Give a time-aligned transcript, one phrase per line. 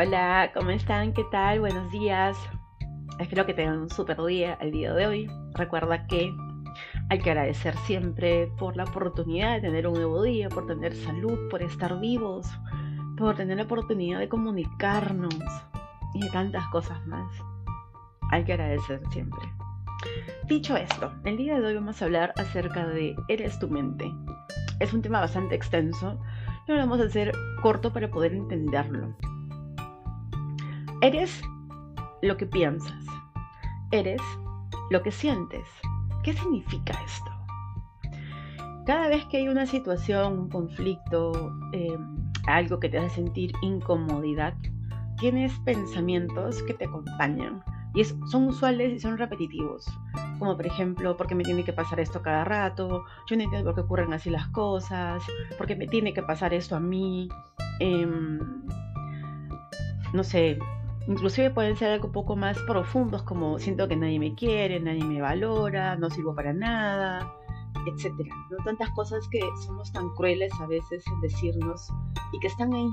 [0.00, 1.12] Hola, ¿cómo están?
[1.12, 1.58] ¿Qué tal?
[1.58, 2.38] Buenos días.
[3.18, 5.30] Espero que tengan un super día el día de hoy.
[5.54, 6.32] Recuerda que
[7.10, 11.48] hay que agradecer siempre por la oportunidad de tener un nuevo día, por tener salud,
[11.50, 12.46] por estar vivos,
[13.16, 15.34] por tener la oportunidad de comunicarnos
[16.14, 17.32] y de tantas cosas más.
[18.30, 19.52] Hay que agradecer siempre.
[20.46, 24.08] Dicho esto, el día de hoy vamos a hablar acerca de Eres tu mente.
[24.78, 26.20] Es un tema bastante extenso,
[26.68, 29.16] pero lo vamos a hacer corto para poder entenderlo.
[31.00, 31.40] Eres
[32.22, 33.04] lo que piensas.
[33.92, 34.20] Eres
[34.90, 35.64] lo que sientes.
[36.24, 37.30] ¿Qué significa esto?
[38.84, 44.54] Cada vez que hay una situación, un conflicto, em, algo que te hace sentir incomodidad,
[45.18, 47.62] tienes pensamientos que te acompañan
[47.94, 49.86] y son usuales y son repetitivos.
[50.40, 53.04] Como por ejemplo, ¿por qué me tiene que pasar esto cada rato?
[53.28, 55.22] Yo no entiendo por qué ocurren así las cosas.
[55.56, 57.28] ¿Por qué me tiene que pasar esto a mí?
[57.78, 58.40] Em,
[60.12, 60.58] no sé,
[61.08, 65.02] inclusive pueden ser algo un poco más profundos como siento que nadie me quiere, nadie
[65.02, 67.32] me valora, no sirvo para nada,
[67.86, 68.34] etcétera.
[68.50, 68.58] ¿no?
[68.64, 71.90] Tantas cosas que somos tan crueles a veces en decirnos
[72.32, 72.88] y que están ahí,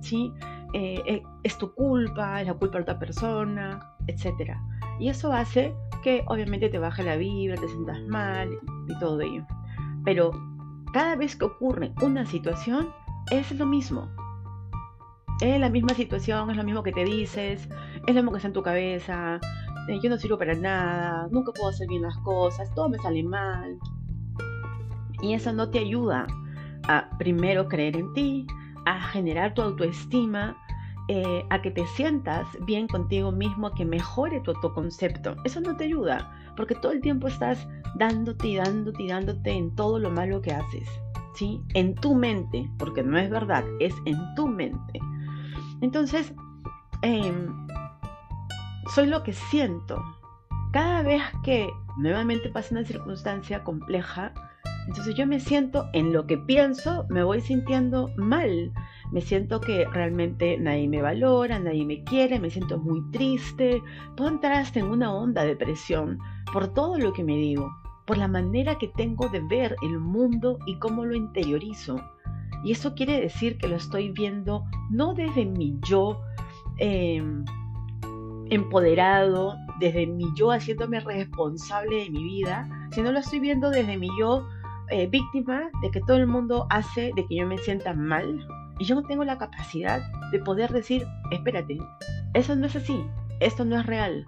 [0.00, 0.32] ¿sí?
[0.72, 4.60] Eh, eh, es tu culpa, es la culpa de otra persona, etcétera.
[4.98, 8.50] Y eso hace que obviamente te baje la vibra, te sientas mal
[8.88, 9.46] y todo ello.
[10.04, 10.30] Pero
[10.94, 12.88] cada vez que ocurre una situación,
[13.30, 14.08] es lo mismo.
[15.40, 17.68] Es la misma situación, es lo mismo que te dices,
[18.06, 19.38] es lo mismo que está en tu cabeza.
[19.88, 23.22] Eh, yo no sirvo para nada, nunca puedo hacer bien las cosas, todo me sale
[23.22, 23.78] mal.
[25.22, 26.26] Y eso no te ayuda
[26.88, 28.46] a primero creer en ti,
[28.84, 30.56] a generar tu autoestima,
[31.06, 35.36] eh, a que te sientas bien contigo mismo, a que mejore tu autoconcepto.
[35.44, 39.74] Eso no te ayuda, porque todo el tiempo estás dándote y dándote y dándote en
[39.76, 40.88] todo lo malo que haces,
[41.34, 41.62] ¿sí?
[41.74, 45.00] En tu mente, porque no es verdad, es en tu mente.
[45.80, 46.32] Entonces,
[47.02, 47.66] em,
[48.94, 50.02] soy lo que siento.
[50.72, 54.32] Cada vez que nuevamente pasa una circunstancia compleja,
[54.86, 58.72] entonces yo me siento en lo que pienso, me voy sintiendo mal
[59.10, 63.82] me siento que realmente nadie me valora, nadie me quiere, me siento muy triste,
[64.16, 66.18] puedo entrar en una onda de depresión
[66.52, 67.74] por todo lo que me digo,
[68.06, 72.00] por la manera que tengo de ver el mundo y cómo lo interiorizo.
[72.64, 76.20] Y eso quiere decir que lo estoy viendo no desde mi yo
[76.78, 77.44] em,
[78.50, 84.08] empoderado, desde mi yo haciéndome responsable de mi vida, sino lo estoy viendo desde mi
[84.18, 84.48] yo
[84.90, 88.46] eh, víctima de que todo el mundo hace de que yo me sienta mal,
[88.78, 91.78] y yo no tengo la capacidad de poder decir, espérate,
[92.34, 93.04] eso no es así,
[93.40, 94.24] esto no es real.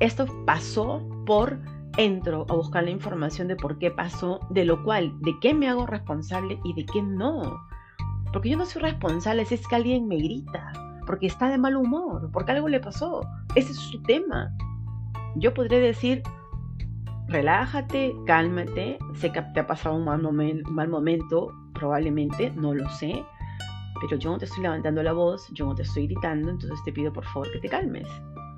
[0.00, 1.58] Esto pasó por,
[1.96, 5.68] entro a buscar la información de por qué pasó, de lo cual, de qué me
[5.68, 7.60] hago responsable y de qué no.
[8.32, 10.72] Porque yo no soy responsable si es que alguien me grita,
[11.06, 13.22] porque está de mal humor, porque algo le pasó.
[13.54, 14.50] Ese es su tema.
[15.36, 16.22] Yo podré decir,
[17.28, 22.88] relájate, cálmate, sé que te ha pasado un mal, un mal momento, probablemente, no lo
[22.90, 23.24] sé,
[24.00, 26.92] pero yo no te estoy levantando la voz, yo no te estoy gritando, entonces te
[26.92, 28.08] pido por favor que te calmes.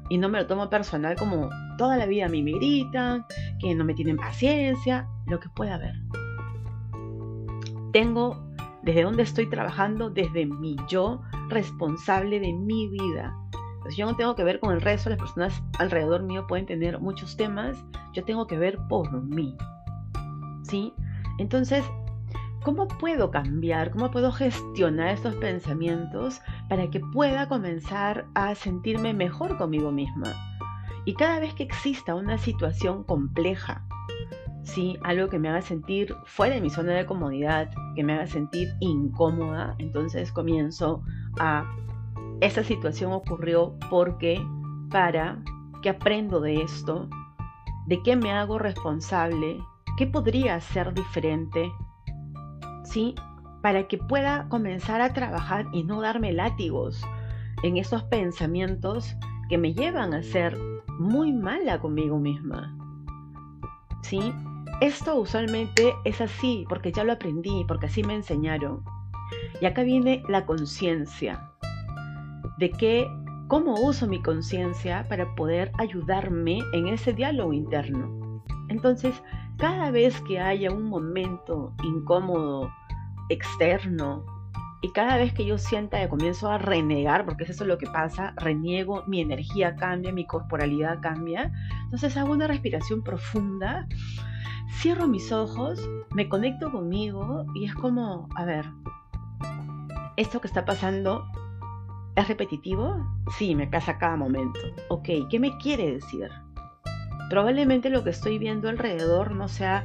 [0.08, 1.48] Y no me lo tomo personal como
[1.78, 3.24] toda la vida a mí me gritan,
[3.58, 5.94] que no me tienen paciencia, lo que pueda haber.
[7.92, 8.44] Tengo
[8.82, 13.34] desde dónde estoy trabajando, desde mi yo responsable de mi vida.
[13.76, 16.98] Entonces yo no tengo que ver con el resto, las personas alrededor mío pueden tener
[17.00, 17.76] muchos temas,
[18.12, 19.56] yo tengo que ver por mí.
[20.64, 20.92] ¿Sí?
[21.38, 21.84] Entonces,
[22.64, 23.90] ¿Cómo puedo cambiar?
[23.90, 26.40] ¿Cómo puedo gestionar estos pensamientos
[26.74, 30.34] para que pueda comenzar a sentirme mejor conmigo misma?
[31.04, 33.86] Y cada vez que exista una situación compleja,
[34.64, 34.98] ¿sí?
[35.04, 38.74] algo que me haga sentir fuera de mi zona de comodidad, que me haga sentir
[38.80, 41.04] incómoda, entonces comienzo
[41.38, 41.64] a,
[42.40, 44.44] esa situación ocurrió porque,
[44.90, 45.38] para,
[45.80, 47.08] que aprendo de esto?
[47.86, 49.60] ¿De qué me hago responsable?
[49.96, 51.70] ¿Qué podría ser diferente?
[52.82, 53.14] ¿sí?
[53.64, 57.02] Para que pueda comenzar a trabajar y no darme látigos
[57.62, 59.16] en esos pensamientos
[59.48, 60.54] que me llevan a ser
[60.98, 62.76] muy mala conmigo misma.
[64.02, 64.34] ¿Sí?
[64.82, 68.84] Esto usualmente es así porque ya lo aprendí, porque así me enseñaron.
[69.62, 71.50] Y acá viene la conciencia
[72.58, 73.06] de que
[73.48, 78.42] cómo uso mi conciencia para poder ayudarme en ese diálogo interno.
[78.68, 79.22] Entonces,
[79.56, 82.70] cada vez que haya un momento incómodo,
[83.28, 84.24] externo,
[84.82, 87.86] y cada vez que yo sienta que comienzo a renegar, porque es eso lo que
[87.86, 91.50] pasa, reniego, mi energía cambia, mi corporalidad cambia,
[91.84, 93.88] entonces hago una respiración profunda,
[94.80, 95.80] cierro mis ojos,
[96.10, 98.66] me conecto conmigo y es como, a ver,
[100.16, 101.24] esto que está pasando
[102.16, 103.04] ¿Es repetitivo?
[103.36, 104.60] Sí, me pasa cada momento.
[104.88, 106.28] Ok, ¿qué me quiere decir?
[107.28, 109.84] Probablemente lo que estoy viendo alrededor no sea,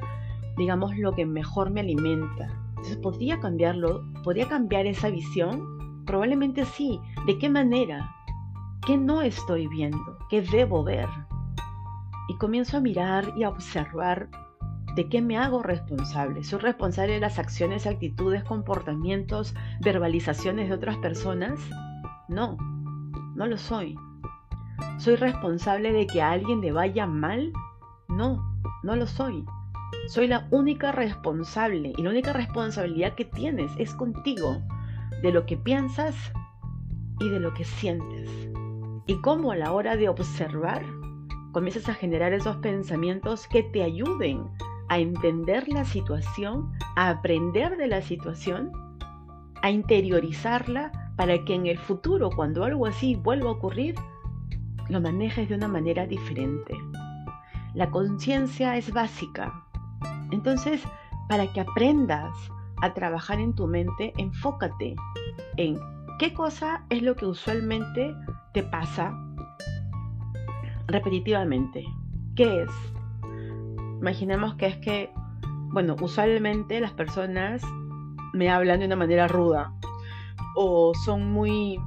[0.55, 2.58] digamos, lo que mejor me alimenta.
[2.79, 4.05] Entonces, ¿podría cambiarlo?
[4.23, 6.05] ¿Podría cambiar esa visión?
[6.05, 7.01] Probablemente sí.
[7.25, 8.15] ¿De qué manera?
[8.87, 10.17] ¿Qué no estoy viendo?
[10.29, 11.09] ¿Qué debo ver?
[12.29, 14.29] Y comienzo a mirar y a observar
[14.95, 16.43] ¿De qué me hago responsable?
[16.43, 21.59] ¿Soy responsable de las acciones, actitudes, comportamientos, verbalizaciones de otras personas?
[22.27, 22.57] No,
[23.35, 23.95] no lo soy.
[24.97, 27.53] ¿Soy responsable de que a alguien le vaya mal?
[28.07, 28.43] No,
[28.83, 29.45] no lo soy.
[30.07, 34.61] Soy la única responsable y la única responsabilidad que tienes es contigo,
[35.21, 36.15] de lo que piensas
[37.19, 38.29] y de lo que sientes.
[39.05, 40.83] Y cómo a la hora de observar
[41.51, 44.47] comienzas a generar esos pensamientos que te ayuden
[44.87, 48.71] a entender la situación, a aprender de la situación,
[49.61, 53.95] a interiorizarla para que en el futuro, cuando algo así vuelva a ocurrir,
[54.89, 56.75] lo manejes de una manera diferente.
[57.73, 59.68] La conciencia es básica.
[60.31, 60.83] Entonces,
[61.27, 62.33] para que aprendas
[62.81, 64.95] a trabajar en tu mente, enfócate
[65.57, 65.79] en
[66.17, 68.15] qué cosa es lo que usualmente
[68.53, 69.13] te pasa
[70.87, 71.85] repetitivamente.
[72.35, 72.71] ¿Qué es?
[73.99, 75.11] Imaginemos que es que,
[75.71, 77.61] bueno, usualmente las personas
[78.33, 79.73] me hablan de una manera ruda
[80.55, 81.79] o son muy,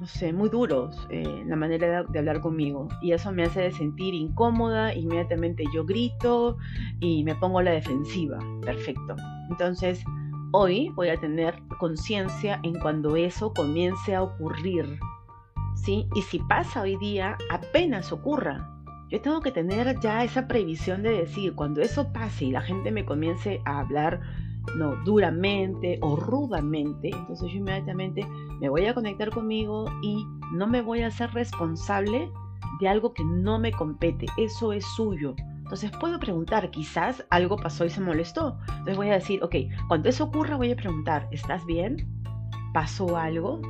[0.00, 4.14] no sé, muy duros eh, la manera de, hablar conmigo y eso me hace sentir
[4.14, 6.56] incómoda, inmediatamente yo grito
[7.00, 8.38] y me pongo a la defensiva.
[8.62, 9.14] Perfecto.
[9.50, 10.02] Entonces,
[10.52, 14.98] hoy voy a tener conciencia en cuando eso comience a ocurrir.
[15.74, 16.08] ¿Sí?
[16.14, 18.70] Y si pasa hoy día, apenas ocurra,
[19.10, 22.90] yo tengo que tener ya esa previsión de decir, cuando eso pase y la gente
[22.90, 24.20] me comience a hablar
[24.76, 28.26] no duramente o rudamente, entonces yo inmediatamente
[28.60, 32.30] me voy a conectar conmigo y no me voy a hacer responsable
[32.80, 35.34] de algo que no me compete, eso es suyo.
[35.38, 38.58] Entonces puedo preguntar, quizás algo pasó y se molestó.
[38.68, 39.54] Entonces voy a decir, ok,
[39.86, 42.08] cuando eso ocurra voy a preguntar, ¿estás bien?
[42.72, 43.60] ¿Pasó algo?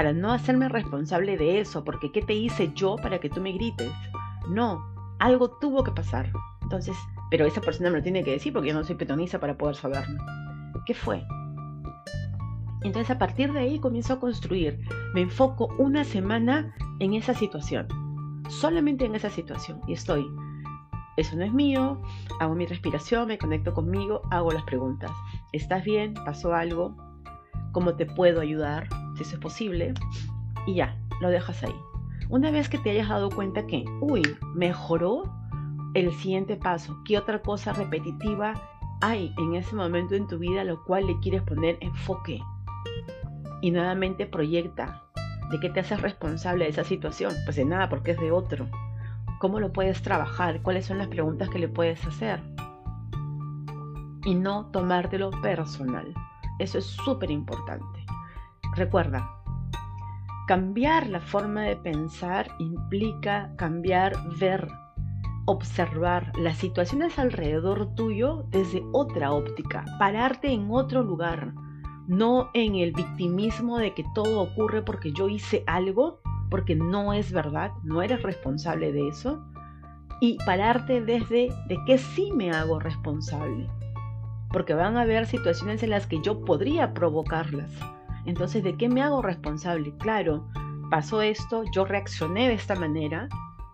[0.00, 3.52] para no hacerme responsable de eso, porque ¿qué te hice yo para que tú me
[3.52, 3.92] grites?
[4.48, 4.82] No,
[5.18, 6.32] algo tuvo que pasar.
[6.62, 6.96] Entonces,
[7.30, 9.76] pero esa persona me lo tiene que decir porque yo no soy petoniza para poder
[9.76, 10.22] saberlo.
[10.86, 11.24] ¿Qué fue?
[12.82, 14.80] Entonces a partir de ahí comienzo a construir.
[15.14, 17.86] Me enfoco una semana en esa situación.
[18.48, 19.80] Solamente en esa situación.
[19.86, 20.26] Y estoy.
[21.16, 22.00] Eso no es mío.
[22.40, 25.10] Hago mi respiración, me conecto conmigo, hago las preguntas.
[25.52, 26.14] ¿Estás bien?
[26.14, 26.96] ¿Pasó algo?
[27.72, 28.88] ¿Cómo te puedo ayudar?
[29.16, 29.94] si eso es posible,
[30.66, 31.74] y ya, lo dejas ahí.
[32.28, 34.22] Una vez que te hayas dado cuenta que, uy,
[34.54, 35.24] mejoró
[35.94, 38.54] el siguiente paso, ¿qué otra cosa repetitiva
[39.00, 42.40] hay en ese momento en tu vida a lo cual le quieres poner enfoque?
[43.60, 45.02] Y nuevamente proyecta
[45.50, 47.34] de qué te haces responsable de esa situación.
[47.44, 48.66] Pues de nada, porque es de otro.
[49.40, 50.62] ¿Cómo lo puedes trabajar?
[50.62, 52.40] ¿Cuáles son las preguntas que le puedes hacer?
[54.24, 56.14] Y no tomártelo personal.
[56.58, 58.04] Eso es súper importante.
[58.76, 59.28] Recuerda,
[60.46, 64.68] cambiar la forma de pensar implica cambiar, ver,
[65.50, 71.54] observar las situaciones alrededor tuyo desde otra óptica, pararte en otro lugar,
[72.06, 76.20] no en el victimismo de que todo ocurre porque yo hice algo,
[76.50, 79.44] porque no es verdad, no eres responsable de eso,
[80.20, 83.66] y pararte desde de que sí me hago responsable,
[84.50, 87.70] porque van a haber situaciones en las que yo podría provocarlas
[88.26, 89.92] entonces, ¿de qué me hago responsable?
[89.98, 90.46] Claro,
[90.90, 93.28] pasó esto, yo reaccioné de esta manera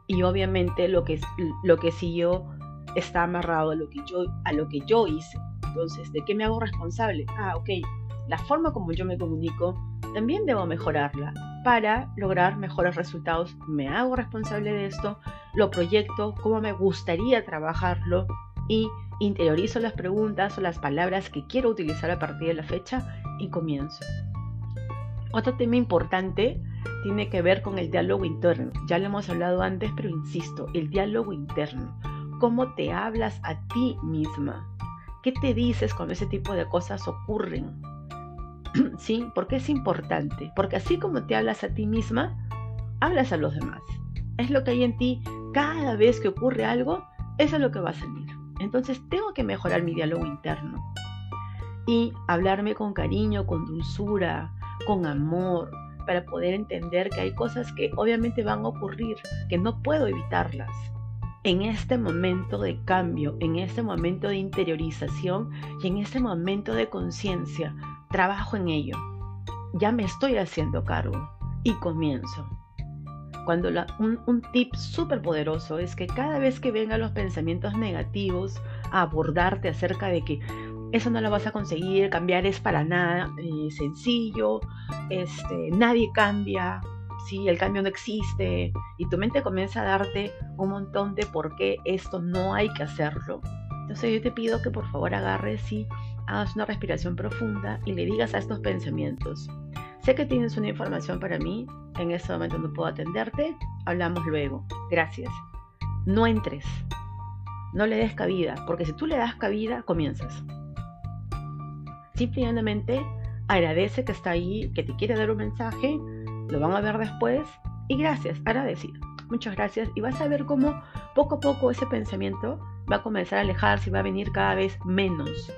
[0.07, 1.21] y obviamente lo que,
[1.63, 2.47] lo que siguió
[2.95, 5.39] está amarrado a lo, que yo, a lo que yo hice.
[5.67, 7.27] Entonces, ¿de qué me hago responsable?
[7.39, 7.69] Ah, ok,
[8.29, 9.75] la forma como yo me comunico
[10.15, 13.57] también debo mejorarla para lograr mejores resultados.
[13.69, 15.19] Me hago responsable de esto,
[15.55, 18.27] lo proyecto, cómo me gustaría trabajarlo
[18.69, 18.89] y
[19.21, 23.49] interiorizo las preguntas o las palabras que quiero utilizar a partir de la fecha y
[23.49, 24.05] comienzo.
[25.33, 26.63] Otro tema importante
[27.03, 28.71] tiene que ver con el diálogo interno.
[28.89, 31.99] Ya lo hemos hablado antes, pero insisto, el diálogo interno.
[32.41, 34.67] ¿Cómo te hablas a ti misma?
[35.23, 37.81] ¿Qué te dices cuando ese tipo de cosas ocurren?
[38.99, 39.27] ¿Sí?
[39.35, 40.53] ¿Por qué es importante?
[40.55, 42.37] Porque así como te hablas a ti misma,
[43.01, 43.83] hablas a los demás.
[44.39, 45.23] Es lo que hay en ti.
[45.55, 47.05] Cada vez que ocurre algo,
[47.39, 48.29] eso es lo que va a salir.
[48.61, 50.83] Entonces tengo que mejorar mi diálogo interno
[51.87, 54.53] y hablarme con cariño, con dulzura,
[54.87, 55.71] con amor,
[56.07, 59.17] para poder entender que hay cosas que obviamente van a ocurrir,
[59.49, 60.71] que no puedo evitarlas.
[61.43, 65.51] En este momento de cambio, en este momento de interiorización
[65.83, 67.75] y en este momento de conciencia,
[68.11, 68.97] trabajo en ello.
[69.75, 71.31] ya me estoy haciendo cargo
[71.63, 72.49] y comienzo.
[73.45, 78.61] Cuando un, un, tip súper poderoso es que cada vez que vengan los pensamientos negativos
[78.91, 80.41] a abordarte acerca de que
[80.93, 84.61] eso no lo vas a conseguir, cambiar es para nada eh, sencillo,
[85.11, 86.81] este, nadie cambia,
[87.27, 87.49] ¿sí?
[87.49, 91.77] el cambio no existe y tu mente comienza a darte un montón de por qué
[91.85, 93.41] esto no hay que hacerlo.
[93.83, 95.87] Entonces yo te pido que por favor agarres y
[96.27, 99.49] hagas una respiración profunda y le digas a estos pensamientos,
[100.01, 101.67] sé que tienes una información para mí,
[101.99, 105.33] en este momento no puedo atenderte, hablamos luego, gracias.
[106.05, 106.65] No entres,
[107.73, 110.45] no le des cabida, porque si tú le das cabida, comienzas.
[112.17, 113.05] Simplemente
[113.49, 115.99] agradece que está ahí, que te quiere dar un mensaje,
[116.49, 117.47] lo van a ver después
[117.89, 119.01] y gracias, agradecido.
[119.29, 120.83] Muchas gracias y vas a ver cómo
[121.15, 122.59] poco a poco ese pensamiento
[122.91, 125.53] va a comenzar a alejarse y va a venir cada vez menos,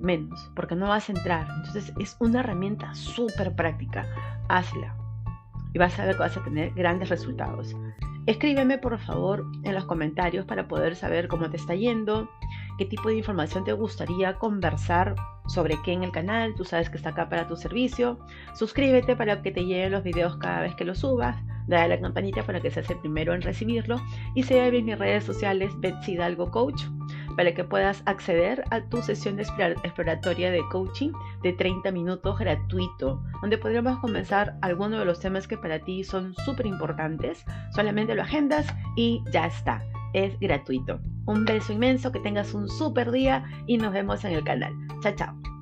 [0.00, 1.46] menos, porque no vas a entrar.
[1.56, 4.06] Entonces es una herramienta súper práctica,
[4.48, 4.94] hazla
[5.72, 7.74] y vas a ver que vas a tener grandes resultados.
[8.26, 12.30] Escríbeme por favor en los comentarios para poder saber cómo te está yendo,
[12.78, 15.14] qué tipo de información te gustaría conversar
[15.46, 18.18] sobre qué en el canal, tú sabes que está acá para tu servicio.
[18.54, 21.36] Suscríbete para que te lleguen los videos cada vez que los subas.
[21.66, 24.00] Dale a la campanita para que seas el primero en recibirlo.
[24.34, 26.82] Y en mis redes sociales Betsy Hidalgo Coach
[27.36, 31.12] para que puedas acceder a tu sesión exploratoria de coaching
[31.42, 36.34] de 30 minutos gratuito, donde podríamos comenzar algunos de los temas que para ti son
[36.44, 37.44] súper importantes.
[37.74, 38.66] Solamente lo agendas
[38.96, 39.82] y ya está.
[40.12, 41.00] Es gratuito.
[41.26, 44.74] Un beso inmenso, que tengas un súper día y nos vemos en el canal.
[45.02, 45.53] Chao, chao.